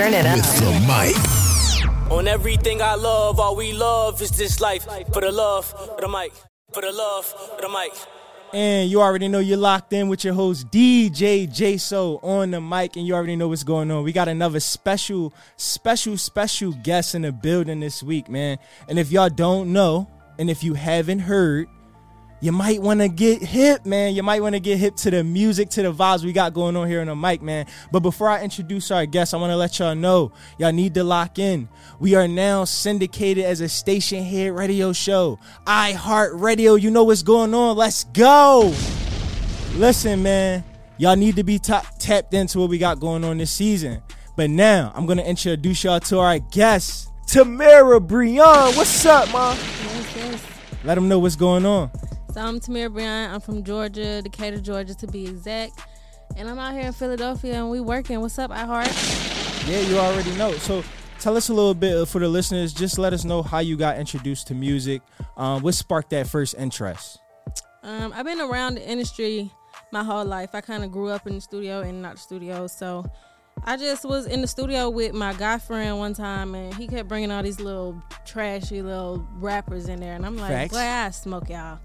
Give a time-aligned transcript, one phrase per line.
[0.00, 0.36] Turn it up.
[0.36, 2.10] With the mic.
[2.10, 4.86] On everything I love, all we love is this life.
[5.12, 6.32] For the love, for the mic.
[6.72, 7.92] For the love, for the mic.
[8.54, 12.96] And you already know you're locked in with your host DJ J-So on the mic,
[12.96, 14.02] and you already know what's going on.
[14.02, 18.56] We got another special, special, special guest in the building this week, man.
[18.88, 20.08] And if y'all don't know,
[20.38, 21.68] and if you haven't heard,
[22.42, 24.14] you might want to get hip, man.
[24.14, 26.74] You might want to get hip to the music, to the vibes we got going
[26.74, 27.66] on here on the mic, man.
[27.92, 31.04] But before I introduce our guest, I want to let y'all know y'all need to
[31.04, 31.68] lock in.
[31.98, 35.38] We are now syndicated as a Stationhead radio show.
[35.66, 37.76] iHeart Radio, you know what's going on.
[37.76, 38.74] Let's go.
[39.74, 40.64] Listen, man,
[40.96, 44.02] y'all need to be ta- tapped into what we got going on this season.
[44.34, 48.74] But now I'm gonna introduce y'all to our guest, Tamira Breon.
[48.76, 50.42] What's up, yes.
[50.82, 51.90] Let them know what's going on.
[52.32, 53.34] So I'm Tamira Breon.
[53.34, 55.80] I'm from Georgia, Decatur, Georgia to be exact.
[56.36, 58.20] And I'm out here in Philadelphia and we working.
[58.20, 59.68] What's up, iHeart?
[59.68, 60.52] Yeah, you already know.
[60.52, 60.84] So
[61.18, 62.72] tell us a little bit for the listeners.
[62.72, 65.02] Just let us know how you got introduced to music.
[65.36, 67.18] Um, what sparked that first interest?
[67.82, 69.50] Um, I've been around the industry
[69.90, 70.50] my whole life.
[70.54, 72.68] I kind of grew up in the studio and not the studio.
[72.68, 73.10] So
[73.64, 77.08] I just was in the studio with my guy friend one time and he kept
[77.08, 80.14] bringing all these little trashy little rappers in there.
[80.14, 80.74] And I'm like, Facts.
[80.74, 81.80] boy, I smoke y'all.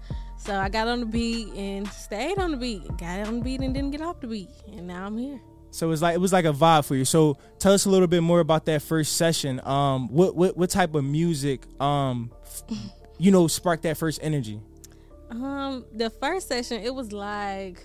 [0.46, 2.86] So I got on the beat and stayed on the beat.
[2.98, 4.48] Got on the beat and didn't get off the beat.
[4.68, 5.40] And now I'm here.
[5.72, 7.04] So it was like it was like a vibe for you.
[7.04, 9.60] So tell us a little bit more about that first session.
[9.64, 12.30] Um, what what what type of music um,
[13.18, 14.60] you know, sparked that first energy?
[15.30, 17.82] Um, the first session, it was like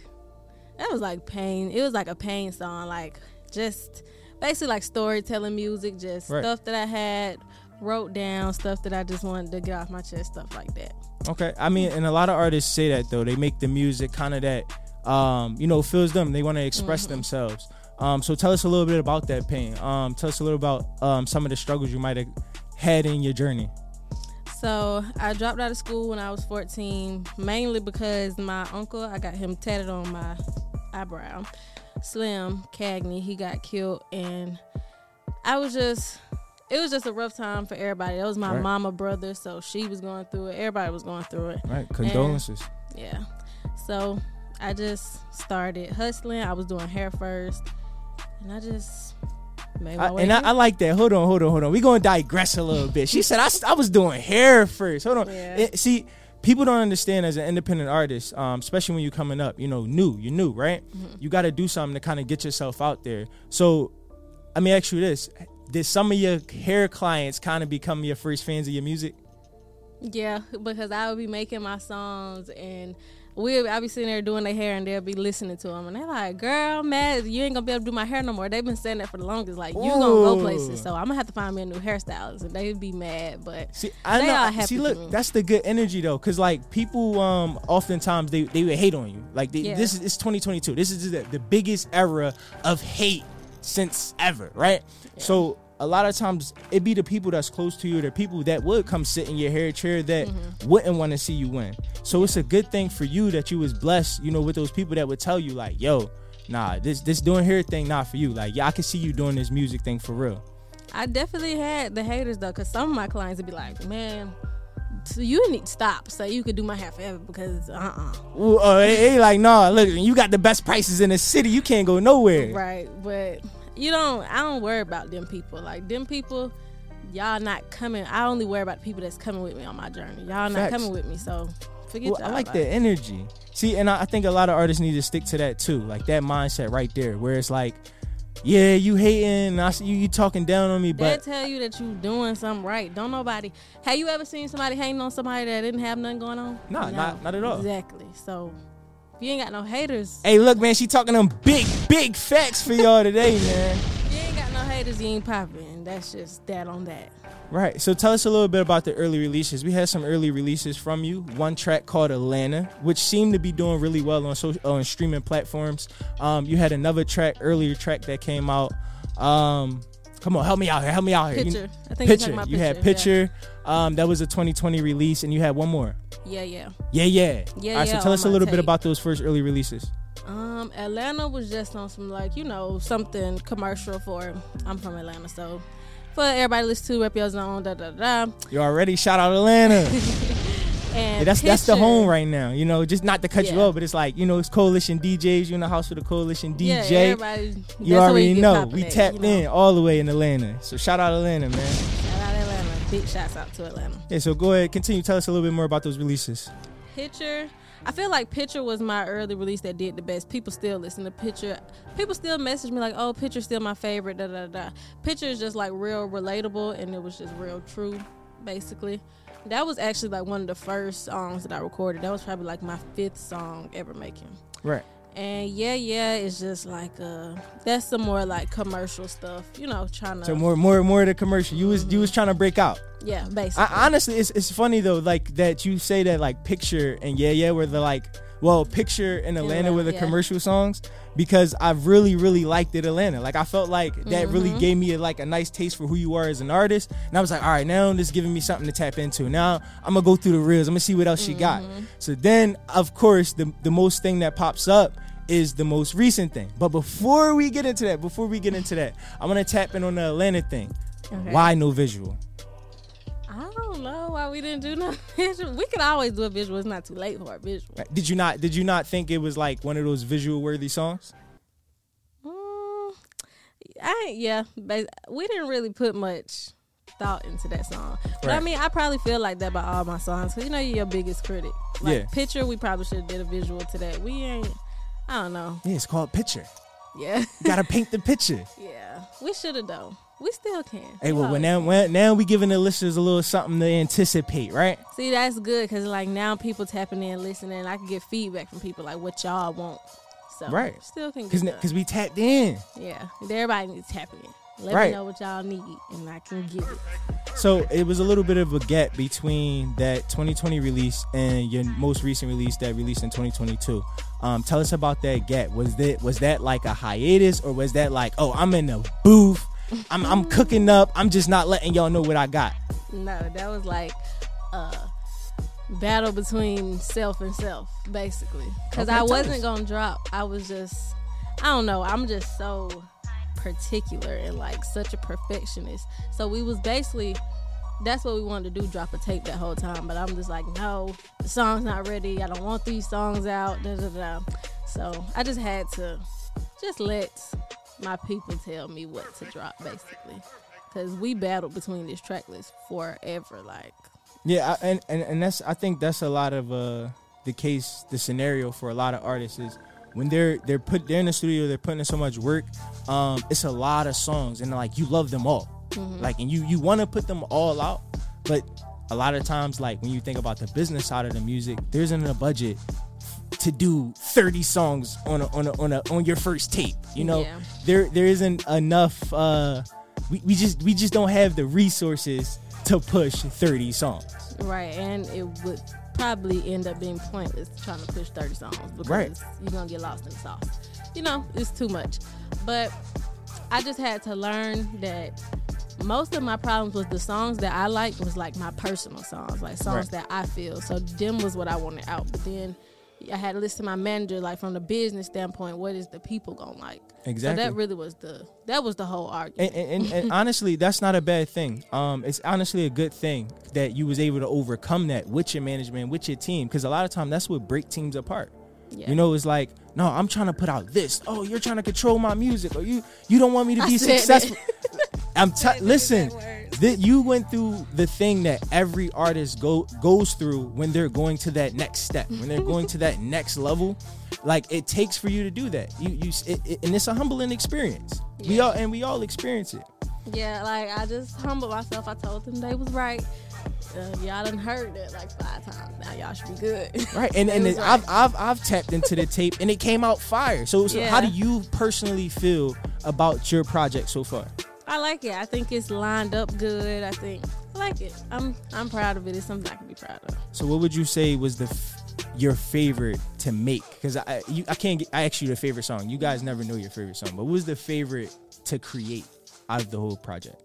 [0.78, 1.72] that was like pain.
[1.72, 3.20] It was like a pain song, like
[3.52, 4.04] just
[4.40, 6.44] basically like storytelling music, just Right.
[6.44, 7.38] stuff that I had
[7.82, 10.94] wrote down, stuff that I just wanted to get off my chest, stuff like that.
[11.28, 13.24] Okay, I mean, and a lot of artists say that though.
[13.24, 16.32] They make the music kind of that, um, you know, fills them.
[16.32, 17.68] They want to express themselves.
[18.00, 19.78] Um, so tell us a little bit about that pain.
[19.78, 22.28] Um, tell us a little about um, some of the struggles you might have
[22.76, 23.70] had in your journey.
[24.60, 29.18] So I dropped out of school when I was 14, mainly because my uncle, I
[29.18, 30.38] got him tatted on my
[30.94, 31.44] eyebrow.
[32.04, 34.60] Slim Cagney, he got killed, and
[35.46, 36.20] I was just,
[36.72, 38.18] it was just a rough time for everybody.
[38.18, 38.62] It was my Right.
[38.62, 40.56] mama brother, so she was going through it.
[40.56, 41.60] Everybody was going through it.
[41.68, 42.64] Right, condolences.
[42.96, 43.20] Yeah.
[43.88, 44.20] So
[44.60, 46.42] I just started hustling.
[46.42, 47.64] I was doing hair first,
[48.42, 49.16] and I just
[49.80, 50.24] made my I, way.
[50.24, 50.42] and I.
[50.42, 50.96] I like that.
[50.96, 51.72] Hold on, hold on, hold on.
[51.72, 53.10] We're gonna digress a little bit.
[53.10, 55.06] She said I was doing hair first.
[55.06, 55.28] Hold on.
[55.28, 55.58] Yeah.
[55.58, 56.06] It- see,
[56.42, 59.60] people don't understand as an independent artist, um, especially when you're coming up.
[59.60, 60.18] You know, new.
[60.20, 60.88] You're new, right?
[60.90, 61.16] Mm-hmm.
[61.20, 63.26] You got to do something to kind of get yourself out there.
[63.50, 63.92] So,
[64.56, 65.30] let me ask you this:
[65.72, 69.16] Did some of your hair clients kind of become your first fans of your music?
[70.02, 72.96] Yeah, because I would be making my songs and
[73.34, 75.96] we I be sitting there doing their hair and they'll be listening to them and
[75.96, 78.34] they're like, "Girl, I'm mad you ain't gonna be able to do my hair no
[78.34, 79.58] more." They've been saying that for the longest.
[79.58, 82.42] Like, you gonna go places, so I'm gonna have to find me a new hairstylist,
[82.42, 83.46] and they'd be mad.
[83.46, 84.36] But See, I They know.
[84.36, 88.44] all happy see, look, that's the good energy though, because like people, um, oftentimes they
[88.44, 89.24] they would hate on you.
[89.34, 89.76] Like they, Yeah.
[89.76, 90.76] this is it's 2022.
[90.76, 92.34] This is the, the biggest era
[92.66, 93.24] of hate
[93.62, 94.82] since ever, right?
[95.18, 98.44] So a lot of times it be the people that's close to you, the people
[98.44, 100.70] that would come sit in your hair chair that Mm-hmm.
[100.70, 101.76] wouldn't want to see you win.
[102.04, 104.72] So it's a good thing for you that you was blessed, you know, with those
[104.72, 106.10] people that would tell you like, yo.
[106.50, 108.30] Nah, this this doing hair thing not for you.
[108.30, 110.44] Like, yeah, I can see you doing this music thing for real.
[110.94, 114.34] I definitely had the haters though, because some of my clients would be like, "Man,
[115.06, 118.14] so you need to stop so you could do my hair forever because uh uh
[118.36, 121.50] Well, uh, they like, nah, look, you got the best prices in the city.
[121.50, 122.54] You can't go nowhere.
[122.54, 123.40] Right, but
[123.76, 124.24] you don't.
[124.24, 125.62] I don't worry about them people.
[125.62, 126.52] Like them people,
[127.14, 128.06] y'all not coming.
[128.06, 130.22] I only worry about the people that's coming with me on my journey.
[130.24, 130.74] Y'all not Facts.
[130.74, 131.50] coming with me, so
[131.90, 132.24] forget Well.
[132.24, 132.68] I like it.
[132.68, 133.26] energy.
[133.54, 135.80] See, and I, I think a lot of artists need to stick to that too,
[135.82, 137.76] like that mindset right there, where it's like,
[138.44, 141.60] yeah, you hating, I see you, you talking down on me, They but tell you
[141.60, 142.94] that you doing something right.
[142.96, 143.52] Don't nobody.
[143.84, 146.60] Have you ever seen somebody hating on somebody that didn't have nothing going on?
[146.70, 147.58] Nah, not- not at all.
[147.58, 148.06] Exactly.
[148.14, 148.52] So
[149.22, 152.74] you ain't got no haters, hey, look, man, she talking them big, big facts for
[152.74, 153.78] y'all today, man.
[154.10, 155.84] you ain't got no haters, you ain't popping.
[155.84, 157.12] That's just that on that.
[157.52, 157.82] Right.
[157.82, 159.66] So tell us a little bit about the early releases.
[159.66, 161.22] We had some early releases from you.
[161.36, 165.22] One track called Atlanta, which seemed to be doing really well on social, on streaming
[165.22, 165.90] platforms.
[166.22, 168.72] Um, you had another track, earlier track that came out.
[169.18, 169.82] Um,
[170.22, 170.92] come on, help me out here.
[170.92, 171.44] Help me out here.
[171.44, 171.70] You- Picture.
[171.90, 172.44] I think picture.
[172.48, 172.84] You had yeah.
[172.84, 173.30] picture.
[173.66, 175.96] Um, that was a 2020 release, and you had one more.
[176.26, 176.70] Yeah, yeah.
[176.92, 177.44] Yeah, yeah.
[177.60, 179.86] Yeah, All right, yeah, so tell us a little bit about those first early releases.
[180.26, 184.34] Um, Atlanta was just on some like you know something commercial for.
[184.66, 185.62] I'm from Atlanta, so
[186.14, 187.64] for everybody listen to rep your zone.
[187.64, 188.32] Da da da.
[188.50, 189.90] You already shout out Atlanta.
[190.94, 192.52] And Yeah, that's that's the home right now.
[192.52, 195.00] You know, just not to cut you off, but it's like you know, it's coalition
[195.00, 195.50] DJs.
[195.50, 196.90] You're in the house with a coalition DJ.
[196.90, 197.64] Yeah, everybody.
[197.80, 199.28] you already get know we at, tapped you know.
[199.30, 200.62] in all the way in Atlanta.
[200.62, 201.60] So shout out Atlanta, man.
[201.60, 202.70] Shout out Atlanta.
[202.92, 203.96] Big shouts out to Atlanta.
[204.10, 204.20] Yeah.
[204.20, 205.02] So go ahead, continue.
[205.02, 206.50] Tell us a little bit more about those releases.
[206.96, 207.50] Picture.
[207.84, 210.30] I feel like Picture was my early release that did the best.
[210.30, 211.58] People still listen to Picture.
[211.98, 214.70] People still message me like, "Oh, Picture's still my favorite." Da da da.
[215.04, 218.00] Picture is just like real relatable, and it was just real true,
[218.46, 219.02] basically.
[219.48, 222.02] That was actually like one of the first songs that I recorded.
[222.04, 224.30] That was probably like my fifth song ever making.
[224.64, 224.84] Right.
[225.16, 227.36] And yeah, yeah, it's just like uh,
[227.66, 231.08] that's some more like commercial stuff, you know, trying to So more, more, more of
[231.08, 231.58] the commercial.
[231.58, 232.80] You was, you was trying to break out.
[233.04, 233.66] yeah, basically.
[233.66, 237.32] I, honestly, it's it's funny though, like that you say that like picture and yeah,
[237.32, 238.06] yeah, where the like,
[238.42, 240.00] well, picture in Atlanta with the yeah.
[240.00, 240.82] commercial songs
[241.16, 243.22] because I really, really liked it Atlanta.
[243.22, 244.34] Like I felt like that Mm-hmm.
[244.34, 246.92] really gave me a, like a nice taste for who you are as an artist,
[247.10, 249.30] and I was like, all right, now this is giving me something to tap into.
[249.30, 250.68] Now I'm gonna go through the reels.
[250.68, 251.62] I'm gonna see what else she got.
[251.64, 251.86] Mm-hmm.
[252.00, 254.94] So then, of course, the the most thing that pops up
[255.28, 256.50] is the most recent thing.
[256.60, 259.84] But before we get into that, before we get into that, I'm gonna tap in
[259.84, 260.74] on the Atlanta thing.
[261.06, 261.32] Okay.
[261.32, 262.18] Why no visual?
[264.22, 265.54] I don't know why we didn't do no visual.
[265.58, 266.60] We could always do a visual.
[266.60, 267.76] It's not too late for a visual.
[267.92, 268.40] Did you not?
[268.40, 271.14] Did you not think it was like one of those visual worthy songs?
[272.26, 272.94] Mm,
[273.82, 276.50] I yeah, but we didn't really put much
[277.00, 277.98] thought into that song.
[278.22, 280.36] But I mean, I probably feel like that about all my songs.
[280.36, 281.52] Cause you know you're your biggest critic.
[281.82, 282.06] Like Yeah.
[282.12, 284.00] picture, we probably should have did a visual to that.
[284.00, 284.48] We ain't.
[285.08, 285.60] I don't know.
[285.66, 286.46] Yeah, it's called picture.
[287.00, 288.44] Yeah, You gotta paint the picture.
[288.62, 289.04] yeah.
[289.22, 289.98] We should have though.
[290.22, 290.84] We still can.
[291.02, 294.54] Hey, We well, now, when, now we giving the listeners a little something to anticipate,
[294.54, 294.78] right?
[294.96, 297.66] See, that's good because like now people tapping in, listening.
[297.66, 299.80] I can get feedback from people like what y'all want.
[300.38, 300.76] So Right.
[300.84, 302.58] still can Because because we tapped in.
[302.80, 303.08] yeah.
[303.24, 304.66] Everybody needs tapping in.
[304.66, 304.92] Let Right.
[304.92, 306.78] me know what y'all need, and I can give it.
[307.38, 311.64] So it was a little bit of a gap between that 2020 release and your
[311.64, 313.84] most recent release that released in 2022.
[314.22, 315.50] Um, tell us about that gap.
[315.50, 318.88] Was that was that like a hiatus or was that like, oh, I'm in the
[319.04, 319.44] booth,
[319.90, 322.54] I'm I'm cooking up, I'm just not letting y'all know what I got.
[322.92, 323.92] No, that was like
[324.54, 324.76] a
[325.80, 328.48] battle between self and self, basically.
[328.70, 329.42] Because Okay, I wasn't us.
[329.42, 330.00] gonna drop.
[330.12, 330.76] I was just,
[331.42, 331.82] I don't know.
[331.84, 332.70] I'm just so
[333.38, 335.86] particular and like such a perfectionist.
[336.16, 337.16] So we was basically.
[337.84, 339.88] That's what we wanted to do, drop a tape that whole time.
[339.88, 342.22] But I'm just like, no, the song's not ready.
[342.22, 343.58] I don't want these songs out.
[343.64, 344.20] Da, da, da.
[344.68, 346.00] So I just had to
[346.62, 347.10] just let
[347.84, 350.22] my people tell me what to drop, basically.
[350.70, 353.42] Because we battled between this track list forever.
[353.42, 353.74] Like,
[354.24, 356.90] Yeah, I, and, and and that's I think that's a lot of uh
[357.26, 359.58] the case, the scenario for a lot of artists is
[359.94, 362.46] when they're they're put they're in the studio, they're putting in so much work.
[362.88, 365.50] Um, it's a lot of songs, and like you love them all,
[366.00, 367.82] like and you you want to put them all out,
[368.24, 368.42] but
[368.90, 371.60] a lot of times, like when you think about the business side of the music,
[371.72, 372.58] there isn't a budget
[373.40, 376.76] to do 30 songs on a, on a, on a, on your first tape.
[376.96, 377.40] You know, Yeah.
[377.66, 379.12] there there isn't enough.
[379.14, 379.64] Uh,
[380.10, 384.36] we, we just we just don't have the resources to push 30 songs.
[384.42, 384.74] right.
[384.76, 385.60] And it would
[385.96, 389.12] probably end up being pointless trying to push 30 songs because Right.
[389.42, 390.60] you're going to get lost in the sauce.
[390.96, 392.00] You know, it's too much.
[392.46, 392.72] But
[393.52, 395.22] I just had to learn that
[395.84, 399.42] most of my problems with the songs that I liked was like my personal songs,
[399.42, 400.04] like songs Right.
[400.04, 400.62] that I feel.
[400.62, 402.12] So them was what I wanted out.
[402.12, 402.56] But then
[403.12, 406.00] I had to listen to my manager, like from the business standpoint, what is the
[406.00, 406.82] people gonna like?
[407.06, 407.44] Exactly.
[407.44, 409.54] So that really was the that was the whole argument.
[409.54, 411.64] And, and, and, and honestly, that's not a bad thing.
[411.72, 415.44] Um, it's honestly a good thing that you was able to overcome that with your
[415.44, 418.32] management, with your team, because a lot of time that's what break teams apart.
[418.70, 418.90] Yeah.
[418.90, 421.02] You know, it's like, no, I'm trying to put out this.
[421.06, 423.78] Oh, you're trying to control my music, or you you don't want me to be
[423.78, 424.38] successful.
[425.16, 426.10] I'm t- listen.
[426.60, 431.18] That you went through the thing that every artist go goes through when they're going
[431.20, 433.76] to that next step, when they're going to that next level.
[434.24, 435.74] Like it takes for you to do that.
[435.80, 438.02] You you it, it- and it's a humbling experience.
[438.28, 439.64] We all and we all experience it.
[440.14, 441.88] Yeah, like I just humbled myself.
[441.88, 443.04] I told them they was right.
[443.76, 445.78] Uh, y'all done heard it like five times.
[445.84, 446.70] Now y'all should be good.
[446.96, 447.58] Right, and and right.
[447.60, 450.46] I've I've I've tapped into the tape and it came out fire.
[450.46, 454.28] So, so how do you personally feel about your project so far?
[454.72, 455.12] I like it.
[455.12, 456.82] I think it's lined up good.
[456.82, 457.94] I think I like it.
[458.10, 459.18] I'm I'm proud of it.
[459.18, 460.16] It's something I can be proud of.
[460.32, 461.82] So what would you say was the f-
[462.16, 463.70] your favorite to make?
[463.70, 465.90] Because I you, I can't get, I asked you the favorite song.
[465.90, 469.04] You guys never know your favorite song, but what was the favorite to create
[469.50, 470.42] out of the whole project?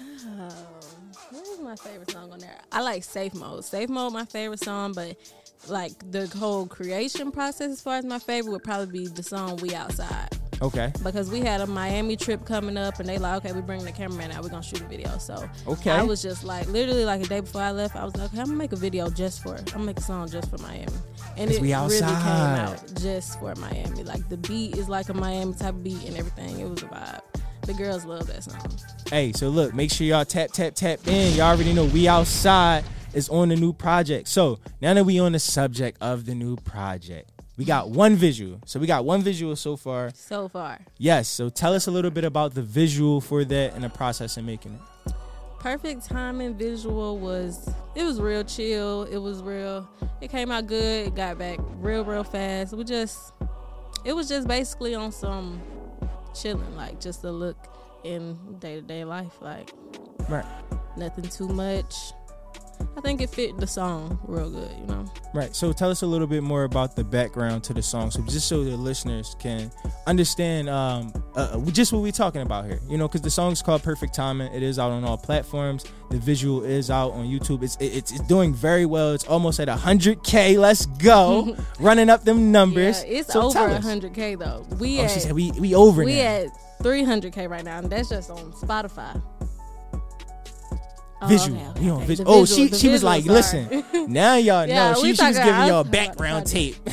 [0.00, 0.48] Oh,
[1.30, 2.60] what is my favorite song on there?
[2.70, 3.64] I like Safe Mode.
[3.64, 5.16] Safe Mode, my favorite song, but
[5.66, 9.56] like the whole creation process, as far as my favorite, would probably be the song
[9.56, 10.28] "We Outside."
[10.62, 10.92] Okay.
[11.02, 13.92] because we had a Miami trip coming up, and they like, okay, we bringing the
[13.92, 14.42] cameraman out.
[14.42, 15.16] We're gonna shoot a video.
[15.18, 15.90] So Okay.
[15.90, 18.40] I was just like, literally, like a day before I left, I was like, okay,
[18.40, 20.92] I'm gonna make a video just for, I'm gonna make a song just for Miami,
[21.36, 24.04] and it really came out just for Miami.
[24.04, 26.60] Like the beat is like a Miami type beat and everything.
[26.60, 27.20] It was a vibe.
[27.62, 28.70] The girls love that song.
[29.08, 31.34] Hey, so look, make sure y'all tap, tap, tap in.
[31.34, 32.84] Y'all already know we outside
[33.14, 34.28] is on the new project.
[34.28, 38.60] So now that we on the subject of the new project, we got one visual.
[38.66, 40.10] So we got one visual so far.
[40.14, 41.28] So far, Yes.
[41.28, 44.44] So tell us a little bit about the visual for that and the process of
[44.44, 44.74] making
[45.06, 45.12] it.
[45.60, 49.04] perfect timing visual was it was real chill.
[49.04, 49.88] It was real.
[50.20, 51.06] It came out good.
[51.08, 52.72] It got back real, real fast.
[52.74, 53.32] We just,
[54.04, 55.60] it was just basically on some
[56.34, 57.56] chilling, like just a look
[58.04, 59.70] in day to day life, like
[60.28, 60.44] Right.
[60.96, 61.94] nothing too much.
[62.96, 65.04] I think it fit the song real good, you know.
[65.34, 65.54] Right.
[65.54, 68.48] So tell us a little bit more about the background to the song, so just
[68.48, 69.70] so the listeners can
[70.06, 72.80] understand um, uh, just what we're talking about here.
[72.88, 75.84] You know, because the song's called "Perfect Timing." It is out on all platforms.
[76.10, 77.62] The visual is out on YouTube.
[77.62, 79.12] It's it's, it's doing very well.
[79.12, 80.56] It's almost at hundred k.
[80.58, 83.02] Let's go, running up them numbers.
[83.04, 84.66] Yeah, it's So over tell 100k though.
[84.78, 86.22] We Oh, at she said we we over we now.
[86.22, 86.46] at
[86.82, 89.20] 300k right now, and that's just on Spotify.
[91.24, 91.56] Oh, visual.
[91.58, 92.06] okay, okay, we on okay.
[92.06, 92.30] visual.
[92.32, 94.94] Oh, she she was like, listen, now y'all Yeah, know.
[95.02, 96.76] She, she was giving y'all background tape.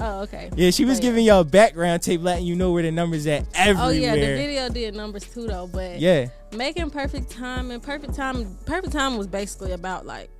[0.00, 0.48] Oh, okay.
[0.54, 3.84] yeah, she was giving y'all background tape, letting you know where the numbers at everywhere.
[3.86, 6.28] Oh yeah, the video did numbers too though, but Yeah.
[6.52, 10.30] making perfect time and perfect time perfect time was basically about like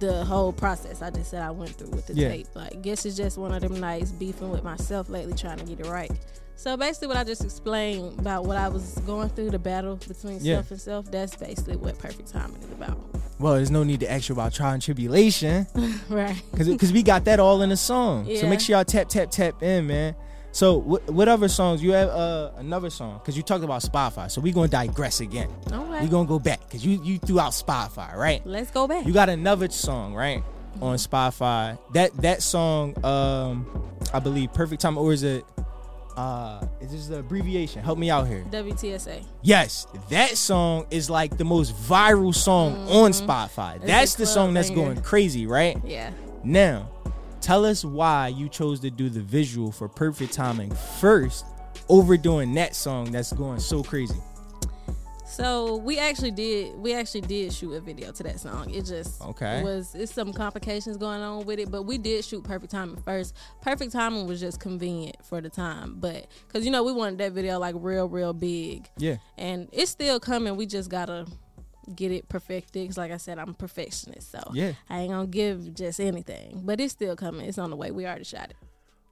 [0.00, 2.28] the whole process I just said I went through with the Yeah.
[2.28, 2.46] tape.
[2.54, 5.80] Like guess it's just one of them nights beefing with myself lately trying to get
[5.80, 6.10] it right.
[6.58, 10.40] So basically what I just explained about what I was going through, the battle between
[10.42, 10.56] Yeah.
[10.56, 12.98] self and self, that's basically what perfect timing is about.
[13.38, 15.68] Well, there's no need to ask you about trial and tribulation
[16.08, 16.34] right.
[16.52, 18.26] because we got that all in the song.
[18.34, 20.16] So make sure y'all tap tap tap in, man.
[20.50, 22.08] So what, what other songs you have?
[22.08, 24.28] Uh, another song because you talked about Spotify.
[24.28, 25.48] So we're gonna digress again.
[25.70, 26.02] Okay.
[26.02, 28.44] We gonna go back because you you threw out Spotify, right?
[28.44, 29.06] Let's go back.
[29.06, 30.42] You got another song, right?
[30.82, 31.78] On Spotify.
[31.92, 33.64] That that song, um,
[34.12, 35.44] I believe, Perfect Time, or is it?
[36.18, 37.80] Uh, is this the abbreviation?
[37.80, 38.44] Help me out here.
[38.50, 39.24] WTSA.
[39.42, 43.80] Yes, that song is like the most viral song on Spotify.
[43.80, 45.80] That's the song that's going crazy, right?
[45.84, 46.10] Yeah.
[46.42, 46.90] Now,
[47.40, 51.46] tell us why you chose to do the visual for Perfect Timing first
[51.88, 54.20] over doing that song that's going so crazy.
[55.28, 58.70] So we actually did we actually did shoot a video to that song.
[58.70, 59.62] It just Okay.
[59.62, 63.34] was it's some complications going on with it, but we did shoot Perfect Timing first.
[63.60, 67.32] Perfect Timing was just convenient for the time, but because you know we wanted that
[67.32, 69.16] video like real real big, Yeah.
[69.36, 70.56] and it's still coming.
[70.56, 71.26] We just gotta
[71.94, 72.88] get it perfected.
[72.88, 74.72] 'Cause like I said, I'm a perfectionist, so Yeah.
[74.90, 77.46] I ain't gonna give just anything, but it's still coming.
[77.46, 77.90] It's on the way.
[77.90, 78.56] We already shot it.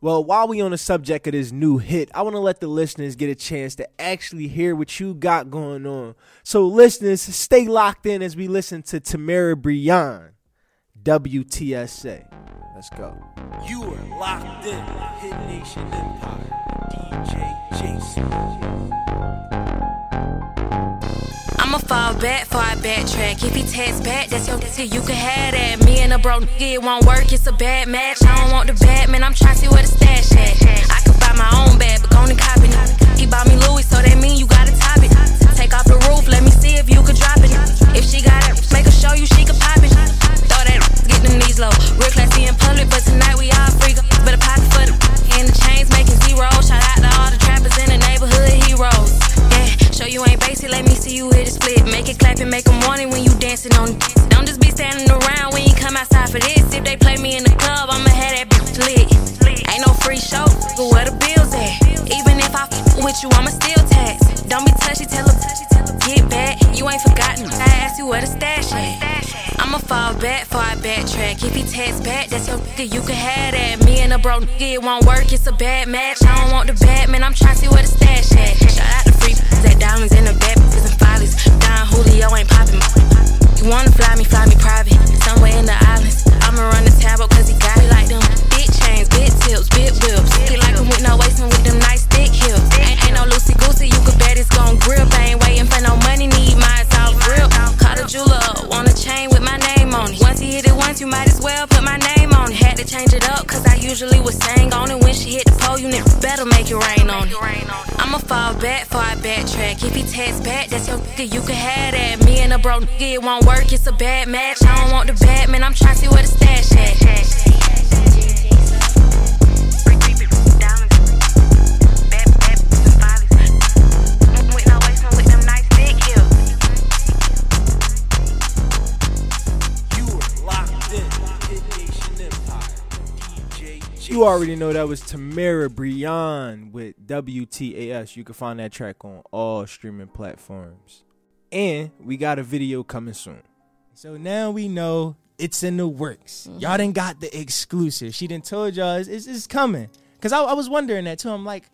[0.03, 2.67] Well, while we on the subject of this new hit, I want to let the
[2.67, 6.15] listeners get a chance to actually hear what you got going on.
[6.43, 10.33] So, listeners, stay locked in as we listen to Tamira Breon,
[11.03, 12.27] WTSA.
[12.75, 13.17] Let's go.
[13.67, 14.85] You are locked in.
[15.21, 16.57] Hit Nation Empire.
[16.91, 18.67] DJ J-So.
[21.59, 23.43] I'ma fall back for I backtrack.
[23.43, 25.85] If he text back, that's your shit, you can have that.
[25.87, 28.23] Me and a bro nigga, it won't work, it's a bad match.
[28.23, 29.46] I don't want the bad man, I'm trying
[74.61, 75.86] it won't work, it's a bad
[109.77, 109.87] backtrack.
[109.87, 112.25] If he text back, that's your nigga, you can have that.
[112.25, 114.63] Me and a bro nigga, it won't work, it's a bad match.
[114.65, 117.46] I don't want the bad man, I'm trying to see where the stash at.
[134.17, 138.17] You already know that was Tamira Breon with WTAS.
[138.17, 141.05] You can find that track on all streaming platforms.
[141.53, 143.43] And we got a video coming soon.
[143.93, 146.47] So now we know it's in the works.
[146.49, 146.61] Mm-hmm.
[146.61, 148.15] Y'all didn't got the exclusive.
[148.15, 149.91] She didn't told y'all it's, it's, it's coming.
[150.23, 151.29] Cause I, I was wondering that too.
[151.29, 151.69] I'm like,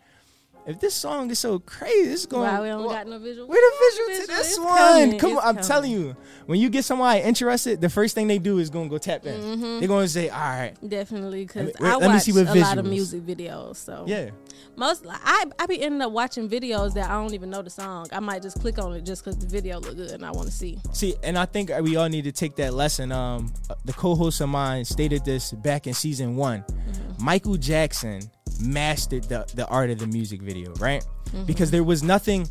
[0.65, 2.49] if this song is so crazy, it's going.
[2.49, 3.47] Why we don't wha- got no visual?
[3.47, 4.77] Where the visual to this one?
[4.77, 5.63] coming, Come on, I'm coming.
[5.63, 6.15] telling you.
[6.45, 9.39] When you get somebody interested, the first thing they do is gonna go tap in.
[9.39, 9.79] Mm-hmm.
[9.79, 12.77] They're gonna say, "All right, Definitely, because I let me watch see what a lot
[12.77, 13.77] of music videos.
[13.77, 14.29] So yeah."
[14.75, 18.07] most I I be ending up watching videos that I don't even know the song.
[18.11, 20.47] I might just click on it just because the video look good and I want
[20.47, 20.79] to see.
[20.93, 23.11] See, and I think we all need to take that lesson.
[23.11, 23.53] Um,
[23.85, 26.61] the co-host of mine stated this back in season one.
[26.63, 27.25] Mm-hmm.
[27.25, 28.21] Michael Jackson
[28.59, 31.05] mastered the the art of the music video, right?
[31.25, 31.45] Mm-hmm.
[31.45, 32.47] Because there was nothing,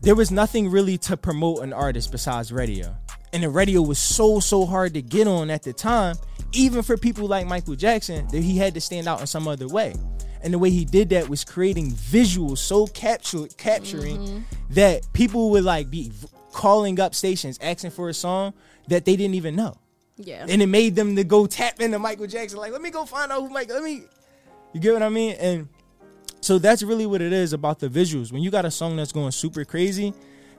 [0.00, 2.94] there was nothing really to promote an artist besides radio,
[3.32, 6.16] and the radio was so so hard to get on at the time.
[6.54, 9.68] Even for people like Michael Jackson, that he had to stand out in some other
[9.68, 9.94] way.
[10.42, 14.38] And the way he did that was creating visuals so capture, capturing mm-hmm.
[14.70, 16.12] that people would like be
[16.52, 18.52] calling up stations asking for a song
[18.88, 19.78] that they didn't even know.
[20.16, 20.44] Yeah.
[20.48, 22.58] And it made them to go tap into Michael Jackson.
[22.58, 23.70] Like, let me go find out who Mike.
[23.70, 24.02] Let me.
[24.72, 25.36] You get what I mean?
[25.38, 25.68] And
[26.40, 28.32] so that's really what it is about the visuals.
[28.32, 30.12] When you got a song that's going super crazy,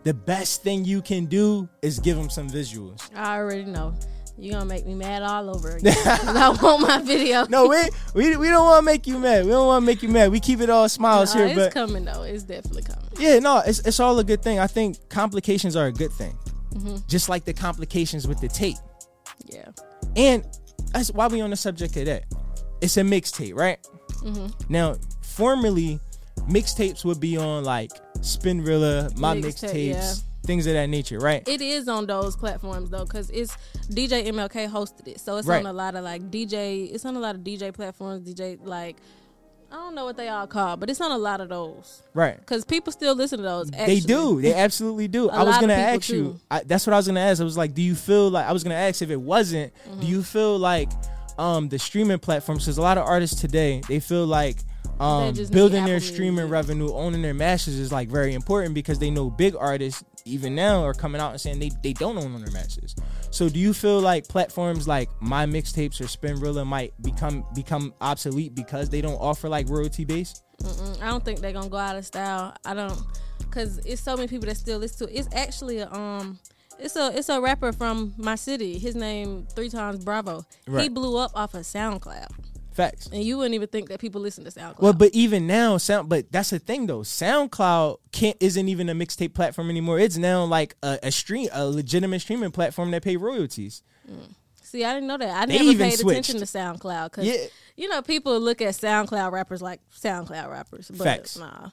[0.04, 3.10] the best thing you can do is give them some visuals.
[3.16, 3.94] I already know.
[4.38, 5.94] You're gonna make me mad all over again.
[6.06, 7.46] I want my video.
[7.48, 7.78] No, we
[8.16, 9.46] we, we don't want to make you mad.
[9.46, 10.32] We don't want to make you mad.
[10.32, 12.24] We keep it all smiles Nah, here, it's but coming though.
[12.24, 13.06] It's definitely coming.
[13.20, 14.58] Yeah, no, it's it's all a good thing.
[14.60, 16.36] I think complications are a good thing.
[16.74, 16.98] Mm-hmm.
[17.08, 18.78] Just like the complications with the tape.
[19.46, 19.70] Yeah.
[20.16, 20.44] And
[20.92, 22.24] that's why we on the subject of that.
[22.82, 23.78] It's a mixtape, right?
[24.24, 24.48] Mm-hmm.
[24.74, 26.00] Now, formerly,
[26.50, 30.14] mixtapes would be on like Spinrilla, my Mixtape, mixtapes, yeah.
[30.46, 31.48] things of that nature, right?
[31.48, 33.56] It is on those platforms though, cause it's
[33.90, 35.60] DJ MLK hosted it, so it's Right.
[35.60, 36.90] on a lot of like DJ.
[36.94, 38.28] It's on a lot of DJ platforms.
[38.28, 38.98] DJ like
[39.72, 42.04] I don't know what they all call, but it's on a lot of those.
[42.14, 42.44] right.
[42.46, 43.72] Cause people still listen to those.
[43.74, 43.96] Actually.
[43.96, 44.40] They do.
[44.42, 45.30] They absolutely do.
[45.32, 46.40] I was gonna ask you.
[46.52, 47.42] I, that's what I was gonna ask.
[47.42, 49.74] I was like, do you feel like I was gonna ask if it wasn't?
[49.90, 50.00] Mm-hmm.
[50.02, 50.92] Do you feel like
[51.38, 52.66] um the streaming platforms?
[52.66, 54.58] Because a lot of artists today they feel like
[55.00, 59.30] um building their streaming revenue, owning their masters is like very important because they know
[59.30, 62.96] big artists even now are coming out and saying they they don't own their masters.
[63.32, 68.56] So do you feel like platforms like My Mixtapes or Spinrilla might become become obsolete
[68.56, 70.44] because they don't offer like royalty based?
[71.02, 72.56] I don't think they're gonna go out of style.
[72.66, 72.98] I don't,
[73.50, 75.18] cause it's so many people that still listen to it.
[75.18, 76.40] It's actually a um,
[76.80, 78.78] it's a it's a rapper from my city.
[78.80, 80.46] His name three times Bravo.
[80.80, 82.28] He blew up off of SoundCloud,
[82.72, 83.08] Facts.
[83.08, 84.80] and you wouldn't even think that people listen to SoundCloud.
[84.82, 86.10] Well, but even now, sound.
[86.10, 87.00] But that's the thing, though.
[87.02, 90.00] SoundCloud can't isn't even a mixtape platform anymore.
[90.00, 93.82] It's now like a, a stream, a legitimate streaming platform that pay royalties.
[94.10, 94.34] Mm.
[94.62, 95.30] See, I didn't know that.
[95.30, 96.30] I They never even paid switched.
[96.30, 97.46] attention to SoundCloud because Yeah.
[97.78, 101.38] you know people look at SoundCloud rappers like SoundCloud rappers, but Facts.
[101.38, 101.70] nah.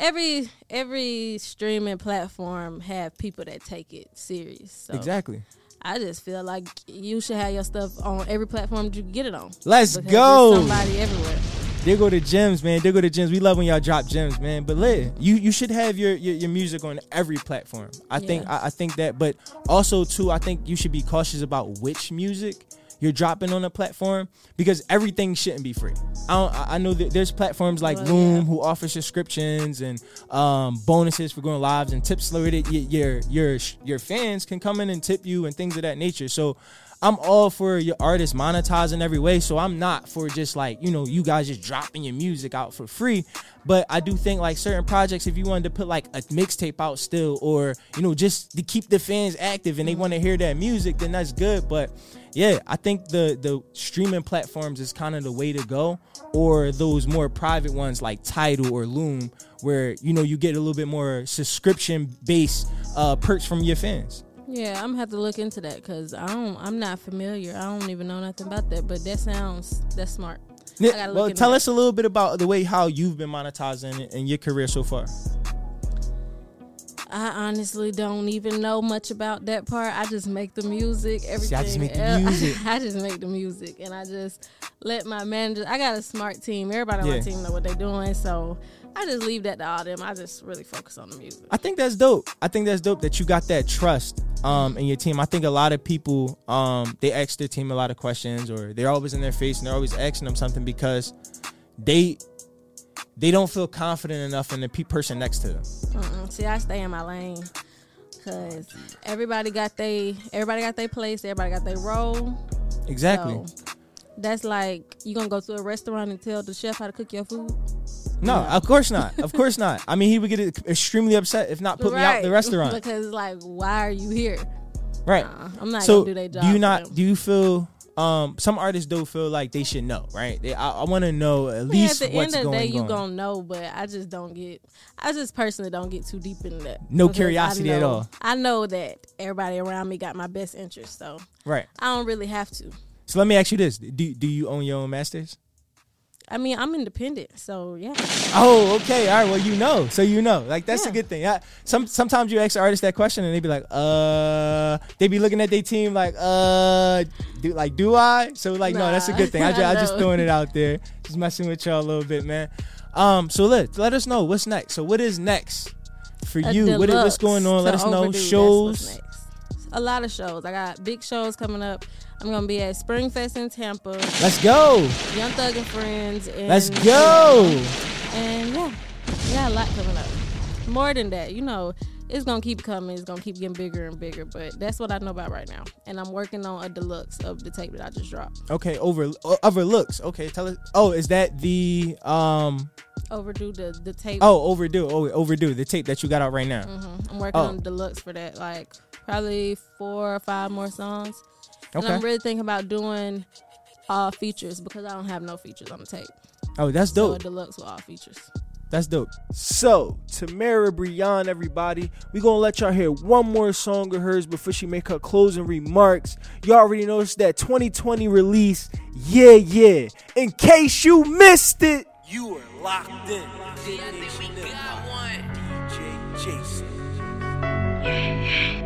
[0.00, 4.72] Every every streaming platform have people that take it serious.
[4.72, 5.42] So Exactly.
[5.82, 9.34] I just feel like you should have your stuff on every platform you get it
[9.34, 9.50] on.
[9.64, 10.54] Let's go.
[10.54, 11.38] Somebody everywhere.
[11.84, 12.80] They go to gems, man.
[12.80, 13.30] They go to gems.
[13.30, 14.64] We love when y'all drop gems, man.
[14.64, 17.90] But lit, you you should have your your, your music on every platform.
[18.10, 19.36] I think I, I think that, but
[19.68, 22.66] also too, I think you should be cautious about which music
[23.00, 25.94] you're dropping on a platform because everything shouldn't be free.
[26.28, 28.42] I don't, I I know that there's platforms like Well, Loom yeah.
[28.42, 33.58] who offer subscriptions and um, bonuses for going lives and tips so that your your
[33.84, 36.28] your fans can come in and tip you and things of that nature.
[36.28, 36.56] So.
[37.02, 40.90] I'm all for your artists monetizing every way, so I'm not for just like you
[40.90, 43.24] know you guys just dropping your music out for free.
[43.64, 46.78] But I do think like certain projects, if you wanted to put like a mixtape
[46.78, 50.20] out still, or you know just to keep the fans active and they want to
[50.20, 51.70] hear that music, then that's good.
[51.70, 51.90] But
[52.34, 55.98] yeah, I think the the streaming platforms is kind of the way to go,
[56.34, 59.30] or those more private ones like Tidal or Loom,
[59.62, 63.76] where you know you get a little bit more subscription based uh, perks from your
[63.76, 64.22] fans.
[64.52, 66.56] Yeah, I'm gonna have to look into that because I don't.
[66.58, 67.56] I'm not familiar.
[67.56, 68.86] I don't even know nothing about that.
[68.86, 70.40] But that sounds that's smart.
[70.80, 71.56] I Yeah, well, tell that.
[71.56, 74.66] us a little bit about the way how you've been monetizing in- in your career
[74.66, 75.06] so far.
[77.12, 79.92] I honestly don't even know much about that part.
[79.96, 81.58] I just make the music, everything.
[81.58, 82.56] I just make the music.
[82.64, 84.48] I just make the music, and I just
[84.82, 85.64] let my manager.
[85.66, 86.70] I got a smart team.
[86.70, 87.14] Everybody on Yeah.
[87.14, 88.58] my team know what they're doing, so
[88.96, 90.02] I just leave that to all them.
[90.02, 91.44] I just really focus on the music.
[91.50, 92.28] I think that's dope.
[92.42, 95.20] I think that's dope that you got that trust um in your team.
[95.20, 98.50] I think a lot of people um they ask their team a lot of questions
[98.50, 101.12] or they're always in their face and they're always asking them something because
[101.78, 102.18] they
[103.16, 105.62] they don't feel confident enough in the pe- person next to them.
[105.62, 106.32] Mm-mm.
[106.32, 107.42] See, I stay in my lane
[108.16, 108.66] because
[109.04, 111.24] everybody got they everybody got their place.
[111.24, 112.36] Everybody got their role.
[112.88, 113.42] Exactly.
[113.46, 113.64] So
[114.18, 117.12] That's like you gonna go to a restaurant and tell the chef how to cook
[117.12, 117.52] your food.
[118.22, 119.18] No, of course not.
[119.18, 119.82] Of course not.
[119.88, 122.74] I mean, he would get extremely upset if not put me out the restaurant.
[122.74, 124.38] because like, why are you here?
[125.06, 125.24] Right.
[125.24, 126.42] Nah, I'm not so gonna do their job.
[126.42, 126.94] do you not?
[126.94, 127.68] Do you feel?
[127.96, 130.40] Um, some artists do feel like they should know, right?
[130.40, 132.52] They, I, I want to know at I mean, least at the what's end of
[132.52, 132.86] the day, you on.
[132.86, 134.62] gonna know, but I just don't get.
[134.98, 136.90] I just personally don't get too deep into that.
[136.90, 138.08] No curiosity at all.
[138.22, 141.66] I know that everybody around me got my best interest, so right.
[141.78, 142.70] I don't really have to.
[143.06, 145.36] So let me ask you this: Do do you own your own masters?
[146.32, 147.92] I mean, I'm independent, so yeah.
[148.34, 149.08] Oh, okay.
[149.08, 149.28] All right.
[149.28, 151.26] Well, you know, so you know, like that's a good thing.
[151.26, 155.18] I, some sometimes you ask artists that question and they be like, uh, they be
[155.18, 157.02] looking at their team like, uh,
[157.40, 158.30] do like do I?
[158.34, 159.42] So like, no, that's a good thing.
[159.42, 162.04] I, ju- I I just throwing it out there, just messing with y'all a little
[162.04, 162.48] bit, man.
[162.94, 164.74] Um, so let let us know what's next.
[164.74, 165.74] So what is next
[166.26, 166.78] for A you?
[166.78, 167.64] What is, what's going on?
[167.64, 169.00] Let us know shows.
[169.72, 170.44] A lot of shows.
[170.44, 171.84] I got big shows coming up.
[172.20, 174.78] I'm gonna be at Springfest in Tampa, Let's go.
[175.16, 177.44] Young Thug and Friends, and Let's go.
[178.12, 178.72] And yeah,
[179.26, 180.06] we got a lot coming up.
[180.68, 181.72] More than that, you know,
[182.08, 182.94] it's gonna keep coming.
[182.94, 184.24] It's gonna keep getting bigger and bigger.
[184.24, 185.62] But that's what I know about right now.
[185.86, 188.40] And I'm working on a deluxe of the tape that I just dropped.
[188.50, 190.00] Okay, over uh, overlooks.
[190.00, 190.56] Okay, tell us.
[190.74, 192.68] Oh, is that the um?
[193.12, 194.18] Overdue the the tape.
[194.20, 194.88] Oh, overdue.
[194.90, 195.54] Oh, overdue.
[195.54, 196.64] The tape that you got out right now.
[196.64, 197.10] Mhm.
[197.12, 197.44] I'm working Oh.
[197.46, 198.36] on deluxe for that.
[198.38, 201.20] Like probably four or five more songs.
[201.74, 203.24] And I'm really thinking about doing
[203.88, 206.06] all features because I don't have no features on the tape.
[206.58, 207.22] Oh, that's So a dope.
[207.22, 208.18] deluxe with all features.
[208.70, 209.08] That's dope.
[209.32, 214.52] So, Tamira Breon, everybody, we gonna let y'all hear one more song of hers before
[214.52, 216.16] she make her closing remarks.
[216.44, 219.88] Y'all already noticed that 2020 release, yeah, yeah.
[220.14, 223.22] In case you missed it, You are locked in.
[223.22, 225.36] Everything we got, one.
[225.68, 226.64] DJ J-So.
[227.82, 228.59] Money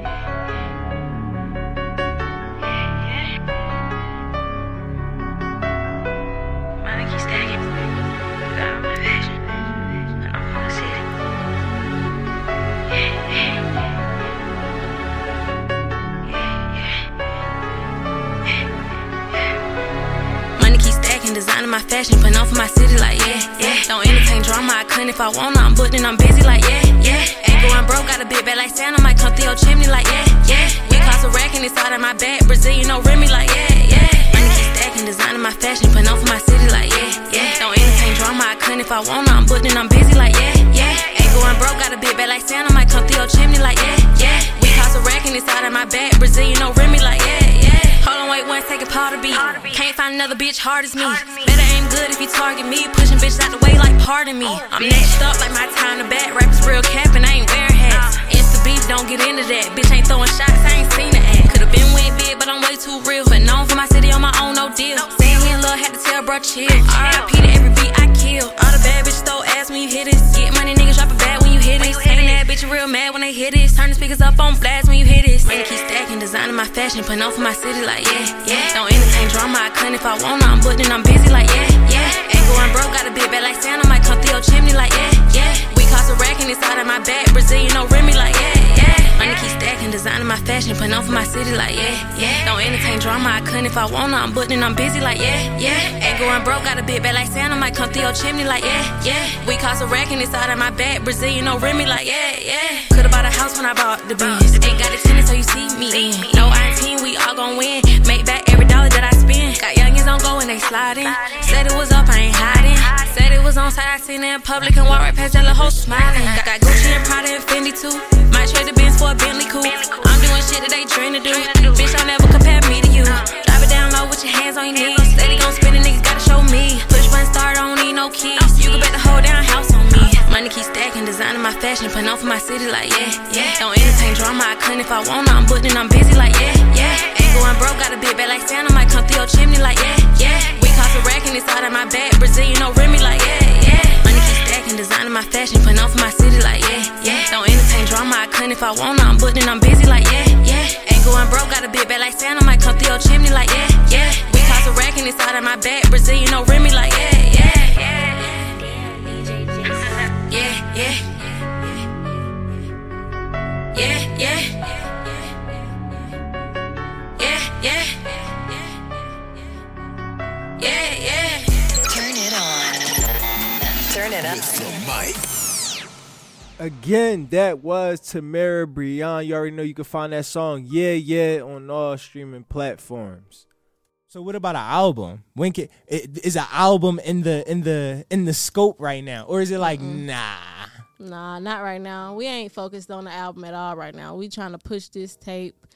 [21.44, 23.76] designing my fashion, putting on for my city like yeah, yeah.
[23.85, 25.57] Don't entertain drama, I couldn't if I want.
[25.61, 27.20] I'm booked and I'm busy like yeah, yeah.
[27.44, 30.09] Ain't going broke, got a big bag like Santa, might come through your chimney like
[30.09, 30.66] yeah, yeah.
[30.88, 33.92] We cost a rack and it's out of my bag, Brazilian no Remy like yeah,
[33.92, 34.09] yeah.
[34.33, 37.61] Money keep stacking, designing my fashion, putting on for my city like yeah, yeah.
[37.61, 39.28] Don't entertain drama, I couldn't if I want.
[39.28, 41.20] I'm booked and I'm busy like yeah, yeah.
[41.20, 43.76] Ain't going broke, got a big bag like Santa, might come through your chimney like
[43.85, 44.40] yeah, yeah.
[44.64, 47.68] We cost a rack and it's out of my bag, Brazilian no Remy like yeah,
[47.68, 47.73] yeah.
[48.05, 49.37] Hold on, wait one second, part of beat.
[49.73, 51.09] Can't find another bitch hard as me.
[51.49, 52.87] Better aim good if you target me.
[52.93, 54.47] Pushing bitches out the way like pardon me.
[54.47, 56.37] I'm next up like my time to bat.
[56.37, 58.21] Rappers real cap and I ain't wearing hats.
[58.29, 59.73] Insta beef, don't get into that.
[59.73, 61.43] Bitch ain't throwing shots, I ain't seen it act.
[61.55, 63.25] Could've been went big, but I'm way too real.
[63.25, 64.99] But known for my city on my own, no deal.
[65.23, 66.67] Saying he in love, had to tell bro chill.
[66.67, 68.51] RIP to every beat I kill.
[68.51, 70.21] All the bad bitches throw ass when you hit this.
[70.35, 71.95] Get money, niggas drop it bad when you hit it.
[71.95, 73.77] Hating that bitch real mad when they hit this.
[73.77, 75.47] Turn the speakers up on blast when you hit this.
[75.47, 78.75] Money keep stacking, designing my fashion, putting on for my city like yeah, yeah.
[78.75, 80.43] Don't entertain drama, I couldn't if I want.
[80.43, 82.35] I'm booked and I'm busy like yeah, yeah.
[82.35, 84.93] Ain't going broke, got a big bag like Santa, might come through your chimney like
[84.93, 85.53] yeah, yeah.
[85.79, 88.73] We cost a rack and it's out of my bag, Brazilian no Remy like yeah.
[89.18, 92.44] Money keep stacking, designing my fashion, putting on for my city like yeah, yeah.
[92.44, 94.12] Don't entertain drama, I couldn't if I want.
[94.14, 96.04] I'm booked and I'm busy like yeah, yeah.
[96.04, 98.64] Ain't going broke, got a big bag like Santa, might come through your chimney like
[98.64, 99.46] yeah, yeah.
[99.46, 102.38] We cause a rack and it's out of my bag, Brazilian no Remy like yeah,
[102.40, 102.80] yeah.
[102.90, 104.54] Could've bought a house when I bought the Benz.
[104.54, 106.20] Ain't got a tenant, so you see me in.
[106.35, 107.83] No, I ain't team, we all gon' win.
[108.07, 109.61] Make back every dollar that I spend.
[109.61, 111.09] Got youngins on go and they sliding.
[111.42, 112.78] Said it was up, I ain't hiding.
[113.14, 115.42] Said it was on side, I seen it in public and walk right past that
[115.42, 116.24] little hoe smiling.
[116.38, 117.94] Got, got Gucci and Prada and Fendi too.
[118.30, 119.64] Might trade the Benz for a Bentley coupe.
[119.64, 121.33] I'm doing shit that they dream to do.
[121.73, 123.05] Bitch, don't ever compare me to you.
[123.49, 125.01] Drop it down low with your hands on your knees.
[125.16, 126.77] Steady gon' spin it, niggas gotta show me.
[126.92, 128.61] Push one start, I don't need no keys.
[128.61, 130.05] You can bet the whole down house on me.
[130.29, 133.57] Money keep stacking, designing my fashion, putting on for my city like yeah, yeah.
[133.57, 135.33] Don't entertain drama, I couldn't if I want.
[135.33, 137.20] I'm booked and I'm busy like yeah, yeah.
[137.25, 139.81] Ain't going broke, got a big bag like Santa, might come through your chimney like
[139.81, 140.38] yeah, yeah.
[140.61, 143.64] We cost a rack and it's out of my bag, Brazilian no Remy like yeah,
[143.64, 143.93] yeah.
[144.74, 147.30] Money designing my fashion, putting on for my city like yeah, yeah.
[147.30, 148.98] Don't entertain drama, I couldn't if I want.
[149.00, 150.66] I'm booked and I'm busy like yeah, yeah.
[150.90, 153.50] Ain't going broke, got a big bag like Santa, might come through your chimney like
[153.50, 154.10] yeah, yeah.
[154.32, 157.22] We cost a rack and it's out of my bag, Brazilian no Remy like yeah,
[157.38, 157.54] yeah.
[160.30, 160.74] Yeah, yeah.
[160.74, 161.13] Yeah,
[174.35, 174.42] on.
[174.42, 175.90] Turn it up.
[176.61, 179.27] Again, that was Tamira Breon.
[179.27, 183.47] You already know you can find that song, yeah, yeah, on all streaming platforms.
[184.07, 185.25] So what about an album?
[185.35, 189.40] When can is an album in the in the in the scope right now, or
[189.40, 190.37] is it like nah?
[191.01, 192.14] Nah, not right now.
[192.14, 194.14] We ain't focused on the album at all right now.
[194.14, 195.66] We trying to push this tape,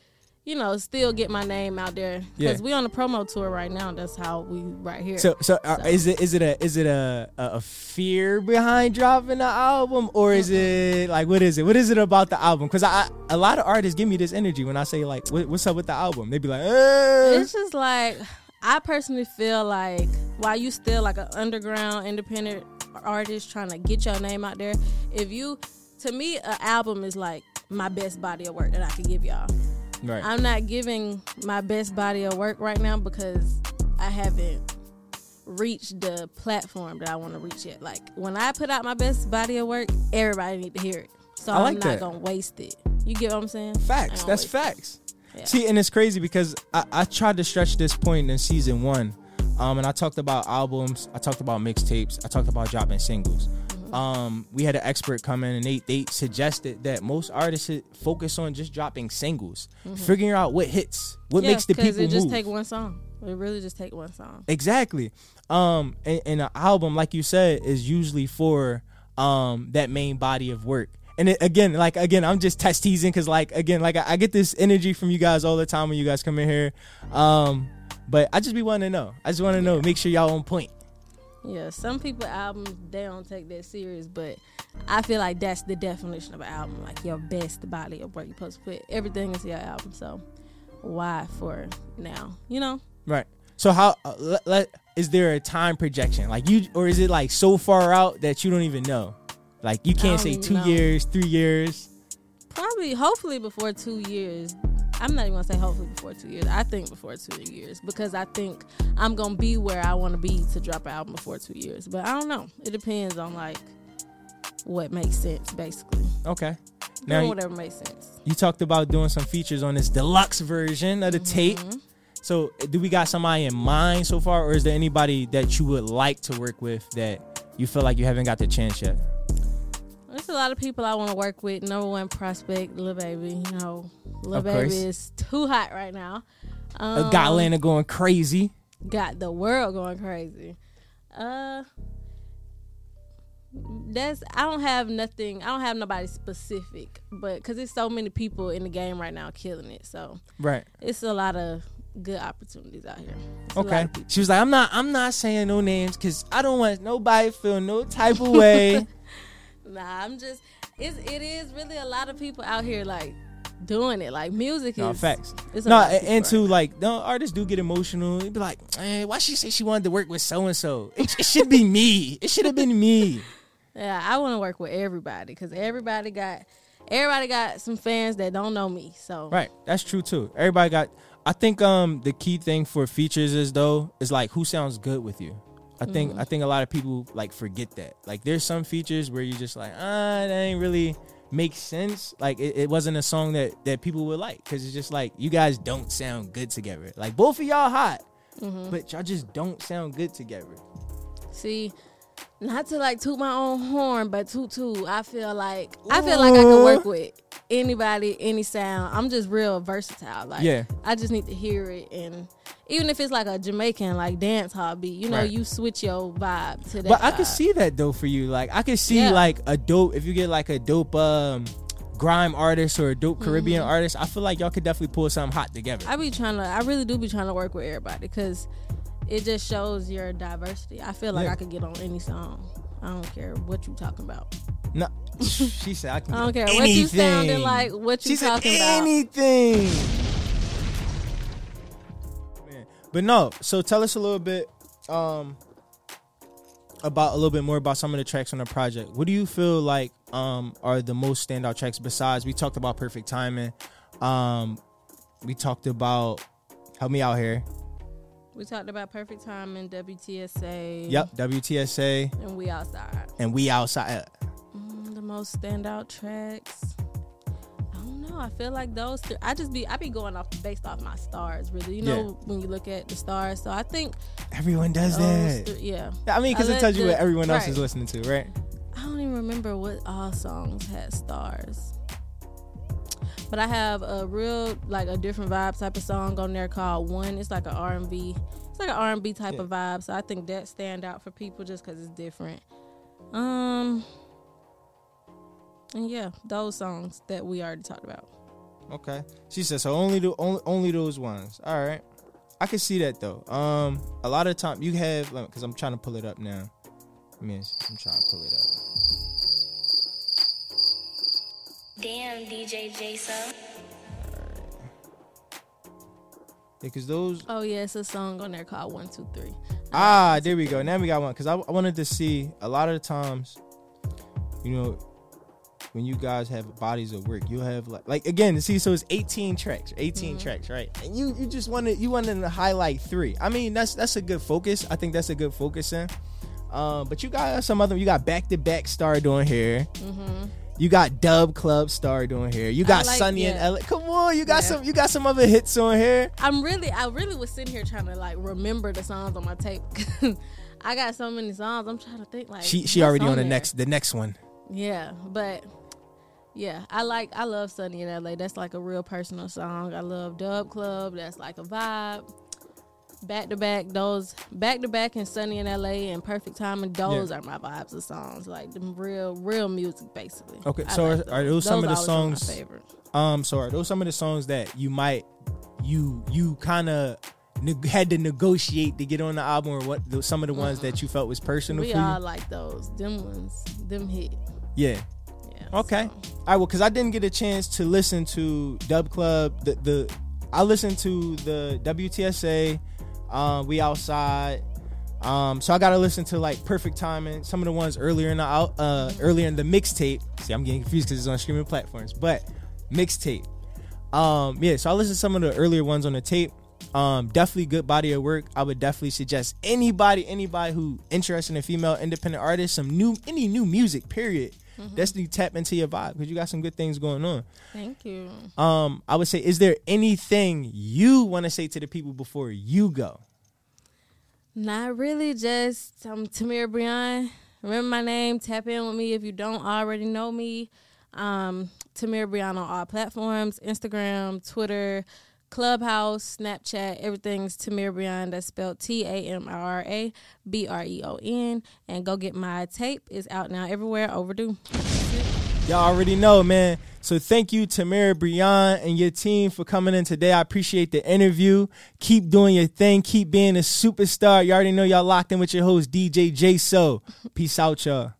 [0.48, 2.48] you know, still get my name out there Yeah.
[2.48, 3.92] because we on the promo tour right now.
[3.92, 5.18] That's how we right here.
[5.18, 8.94] So so, uh, is it is it a is it a, a a fear behind
[8.94, 11.64] dropping the album, or is it like what is it?
[11.64, 12.66] What is it about the album?
[12.68, 15.28] Because I, I a lot of artists give me this energy when I say like
[15.28, 16.30] what, what's up with the album.
[16.30, 17.40] They be like, eh.
[17.40, 18.16] it's just like
[18.62, 20.08] I personally feel like
[20.38, 22.64] while you still like an underground independent
[23.04, 24.72] artist trying to get your name out there,
[25.12, 25.58] if you
[25.98, 29.26] to me an album is like my best body of work that I can give
[29.26, 29.46] y'all.
[30.02, 30.24] Right.
[30.24, 33.61] I'm not giving my best body of work right now because
[33.98, 34.76] I haven't
[35.46, 37.82] reached the platform that I want to reach yet.
[37.82, 41.11] Like when I put out my best body of work, everybody need to hear it.
[41.34, 42.00] So I like I'm not that.
[42.00, 42.74] gonna waste it.
[43.04, 43.78] You get what I'm saying?
[43.78, 44.24] Facts.
[44.24, 45.00] That's facts.
[45.34, 45.44] Yeah.
[45.44, 49.14] See, and it's crazy because I, I tried to stretch this point in season one,
[49.58, 53.48] um, and I talked about albums, I talked about mixtapes, I talked about dropping singles.
[53.88, 53.94] Mm-hmm.
[53.94, 57.70] Um, we had an expert come in and they they suggested that most artists
[58.03, 61.44] focus on just dropping singles, figuring out what hits, what Mm-hmm.
[61.44, 62.33] Yeah, makes the people it just move.
[62.33, 63.01] take one song.
[63.27, 64.44] It really just take one song.
[64.46, 65.11] Exactly.
[65.51, 68.83] Um, and, and an album, like you said, is usually for
[69.16, 70.90] um that main body of work.
[71.18, 74.16] And it, again, like again, I'm just test teasing because, like again, like I, I
[74.16, 76.72] get this energy from you guys all the time when you guys come in here.
[77.12, 77.68] Um,
[78.09, 79.14] but I just be wanting to know.
[79.24, 79.83] I just want to know.
[79.83, 80.70] Make sure y'all on point.
[81.44, 84.37] Yeah, some people albums they don't take that serious, but
[84.87, 86.85] I feel like that's the definition of an album.
[86.85, 88.27] Like your best body of work.
[88.27, 89.92] You're supposed to put everything into your album.
[89.92, 90.20] So
[90.83, 92.37] why for now?
[92.48, 92.81] You know?
[93.07, 93.27] Right.
[93.57, 97.11] So how uh, let, let is there a time projection like you or is it
[97.11, 99.14] like so far out that you don't even know?
[99.62, 100.64] Like you can't say two know.
[100.64, 101.88] years, three years.
[102.51, 104.55] Probably, hopefully, before two years.
[105.00, 106.46] I'm not even gonna say hopefully before two years.
[106.46, 108.64] I think before two years because I think
[108.96, 111.87] I'm gonna be where I want to be to drop an album before two years.
[111.87, 112.46] But I don't know.
[112.64, 113.58] It depends on like
[114.64, 116.04] what makes sense, basically.
[116.26, 116.56] Okay.
[117.06, 118.20] Now Doing you, whatever makes sense.
[118.24, 121.58] you talked about doing some features on this deluxe version of the tape.
[121.58, 121.78] Mm-hmm.
[122.20, 125.64] So do we got somebody in mind so far, or is there anybody that you
[125.66, 128.96] would like to work with that you feel like you haven't got the chance yet?
[130.11, 131.62] There's a lot of people I want to work with.
[131.62, 133.42] Number one prospect, Lil Baby.
[133.51, 133.90] You know,
[134.23, 134.73] Lil Of Baby course.
[134.75, 136.23] is too hot right now.
[136.81, 138.53] A Um, guy Atlanta going crazy.
[138.88, 140.57] got the world going crazy.
[141.16, 141.64] Uh,
[143.88, 145.42] that's I don't have nothing.
[145.42, 149.12] I don't have nobody specific, but because there's so many people in the game right
[149.12, 150.64] now killing it, so Right.
[150.81, 151.64] it's a lot of
[152.03, 153.14] good opportunities out here.
[153.47, 153.88] It's Okay.
[154.09, 157.31] She was like, I'm not I'm not saying no names because I don't want nobody
[157.31, 158.87] feel no type of way.
[159.68, 160.42] Nah, I'm just.
[160.78, 163.14] It's it is really a lot of people out here like
[163.64, 164.12] doing it.
[164.12, 165.35] Like music no facts.
[165.54, 168.18] It's No, and, out like, no artists do get emotional.
[168.18, 170.92] They be like, eh, why she say she wanted to work with so and so?
[170.96, 172.18] It it should be me.
[172.20, 173.22] It should have been me.
[173.74, 176.46] Yeah, I want to work with everybody because everybody got
[176.88, 178.92] everybody got some fans that don't know me.
[178.96, 179.50] So Right.
[179.66, 180.33] That's true too.
[180.35, 180.88] Everybody got
[181.24, 184.98] I think um the key thing for features is though is like who sounds good
[185.04, 185.40] with you.
[185.81, 186.21] I think Mm-hmm.
[186.21, 187.95] I think a lot of people like forget that.
[188.07, 190.97] Like there's some features where you're just like, ah, that ain't really
[191.31, 192.14] make sense.
[192.19, 195.12] Like it, it wasn't a song that that people would like because it's just like
[195.19, 196.91] you guys don't sound good together.
[196.97, 198.03] Like both of y'all hot,
[198.41, 198.71] Mm-hmm.
[198.71, 200.55] but y'all just don't sound good together.
[201.33, 201.73] see,
[202.40, 204.87] not to like toot my own horn, but toot toot.
[204.87, 207.12] I feel like I feel like I can work with
[207.50, 208.94] anybody, any sound.
[208.96, 210.26] I'm just real versatile.
[210.26, 210.64] Like Yeah.
[210.85, 212.28] I just need to hear it and.
[212.70, 215.31] Even if it's like a Jamaican like dance hall beat, you know, Right.
[215.31, 216.88] you switch your vibe to that.
[216.88, 217.35] But I could vibe.
[217.37, 218.26] see that though for you.
[218.26, 219.11] Like I could see Yeah.
[219.11, 221.46] like a dope if you get like a dope um
[221.96, 223.70] grime artist or a dope Caribbean Mm-hmm.
[223.70, 223.96] artist.
[223.98, 225.87] I feel like y'all could definitely pull something hot together.
[225.88, 226.42] I be trying to.
[226.42, 228.46] I really do be trying to work with everybody because
[229.09, 230.81] it just shows your diversity.
[230.83, 231.33] I feel like Yeah.
[231.33, 232.47] I could get on any song.
[232.83, 234.37] I don't care what you talking about.
[234.75, 234.87] no,
[235.21, 236.14] she said I can.
[236.14, 237.01] I don't care what you anything.
[237.01, 238.83] sounding like, what you she said talking about.
[238.83, 239.64] anything.
[242.49, 242.66] Man.
[242.92, 244.49] But no, so tell us a little bit
[244.88, 245.37] um
[246.85, 248.90] about a little bit more about some of the tracks on the project.
[248.90, 252.77] What do you feel like um are the most standout tracks besides we talked about
[252.77, 253.53] perfect timing.
[254.01, 254.59] Um
[255.25, 256.25] we talked about
[256.79, 257.42] help me out here.
[258.38, 260.88] We talked about perfect time and WTSA.
[260.90, 263.09] Yep, WTSA And we outside.
[263.18, 264.07] and we outside.
[264.57, 266.77] Mm, the most standout tracks.
[267.74, 268.16] I don't know.
[268.16, 269.01] I feel like those.
[269.01, 269.66] Th- I just be.
[269.66, 271.51] I be going off based off my stars.
[271.51, 272.27] Really, you know, Yeah.
[272.27, 273.42] when you look at the stars.
[273.42, 273.94] So I think.
[274.31, 275.46] Everyone does that.
[275.46, 275.90] th- yeah.
[276.07, 278.29] I mean, because it tells you the- what everyone else is listening to, right?
[278.77, 281.72] I don't even remember what all songs had stars.
[283.31, 286.88] But I have a real like a different vibe type of song on there called
[286.91, 287.19] One.
[287.19, 288.14] It's like an R and B.
[288.51, 289.43] It's like an R and B type Yeah.
[289.43, 289.83] of vibe.
[289.83, 292.41] So I think that stand out for people just because it's different.
[293.12, 293.85] Um.
[295.75, 298.09] And yeah, those songs that we already talked about.
[298.73, 299.03] Okay.
[299.29, 301.41] She says so only the only only those ones.
[301.45, 301.83] All right.
[302.41, 303.25] I can see that though.
[303.27, 306.51] Um, a lot of time you have because I'm trying to pull it up now.
[307.21, 309.38] I mean, I'm trying to pull it up.
[311.81, 313.33] Damn, DJ J-So.
[316.61, 317.23] Yeah, cause those.
[317.29, 319.33] Oh yeah, it's a song on there called One Two Three.
[319.73, 320.61] Ah, there we go.
[320.61, 323.37] Now we got one because I, I wanted to see a lot of the times,
[324.45, 324.79] you know,
[325.73, 328.41] when you guys have bodies of work, you'll have like like again.
[328.41, 330.69] See, so it's 18 tracks, 18 tracks, right?
[330.83, 333.14] And you you just wanted you wanted to highlight three.
[333.21, 334.67] I mean, that's that's a good focus.
[334.69, 335.88] I think that's a good focus focusing.
[336.51, 337.77] Um, but you got some other.
[337.77, 339.69] You got back to back star doing here.
[340.59, 342.51] You got Dub Club star doing here.
[342.51, 343.47] You got like- Sunny yeah.
[343.47, 343.61] and LA.
[343.61, 344.49] Come on, you got Yeah.
[344.49, 344.64] some.
[344.64, 346.11] You got some other hits on here.
[346.18, 349.35] I'm really, I really was sitting here trying to like remember the songs on my
[349.37, 349.62] tape.
[350.62, 351.68] I got so many songs.
[351.68, 354.16] I'm trying to think like She she already on the next the next one.
[354.51, 355.44] Yeah, but
[356.35, 358.16] yeah, I like I love Sunny in LA.
[358.16, 359.75] That's like a real personal song.
[359.75, 360.94] I love Dub Club.
[360.97, 362.12] That's like a vibe.
[363.02, 366.72] Back to back, those back to back and Sunny in LA and Perfect Timing.
[366.72, 368.26] Those are my vibes of songs.
[368.26, 370.38] Like them real, real music, basically.
[370.44, 372.42] Okay, I so like are- are those some of the songs-.
[372.94, 375.04] Um, so are those some of the songs that you might
[375.62, 376.96] you you kind of
[377.68, 379.88] had to negotiate to get on the album, or what?
[379.88, 381.84] Those, some of the ones that you felt was personal We for you?
[381.84, 382.74] all like those.
[382.76, 384.12] Them ones, them hit.
[384.56, 384.80] yeah.
[385.32, 385.46] Yeah.
[385.61, 385.88] Okay.
[386.02, 386.11] so.
[386.18, 386.37] All right.
[386.37, 389.44] Well, because I didn't get a chance to listen to Dub Club.
[389.44, 389.94] The the
[390.32, 392.58] I listened to the WTSA.
[393.11, 394.42] Um, we outside.
[395.03, 398.16] Um, so I gotta listen to like Perfect Timing, some of the ones earlier in
[398.16, 400.03] the out, uh, earlier in the mixtape.
[400.21, 402.29] See, I'm getting confused because it's on streaming platforms, but
[402.73, 403.25] mixtape.
[403.92, 404.57] Um, yeah.
[404.57, 406.33] So I listened to some of the earlier ones on the tape.
[406.75, 408.27] Um, definitely good body of work.
[408.37, 412.97] I would definitely suggest anybody, anybody who interested in a female independent artists, some new,
[413.07, 414.35] any new music, period.
[414.75, 417.25] That's the tap into your vibe because you got some good things going on.
[417.53, 418.11] Thank you.
[418.37, 422.31] Um, I would say, is there anything you want to say to the people before
[422.31, 423.01] you go?
[424.35, 427.11] Not really, just I'm Tamira Breon.
[427.42, 428.18] Remember my name.
[428.18, 430.51] Tap in with me if you don't already know me.
[430.94, 434.85] Um, Tamira Breon on all platforms: Instagram, Twitter,
[435.31, 436.81] Clubhouse, Snapchat.
[436.81, 438.11] Everything's Tamira Breon.
[438.11, 439.93] That's spelled T A M I R A
[440.29, 441.43] B R E O N.
[441.67, 442.83] And go get my tape.
[442.91, 443.93] It's out now everywhere.
[443.93, 444.37] Overdue.
[445.49, 446.59] Y'all already know, man.
[446.81, 450.12] So thank you, Tamira Breon and your team for coming in today.
[450.12, 451.47] I appreciate the interview.
[451.81, 452.83] Keep doing your thing.
[452.83, 454.25] Keep being a superstar.
[454.25, 456.83] You already know y'all locked in with your host, DJ J-So.
[457.14, 457.95] Peace out, y'all.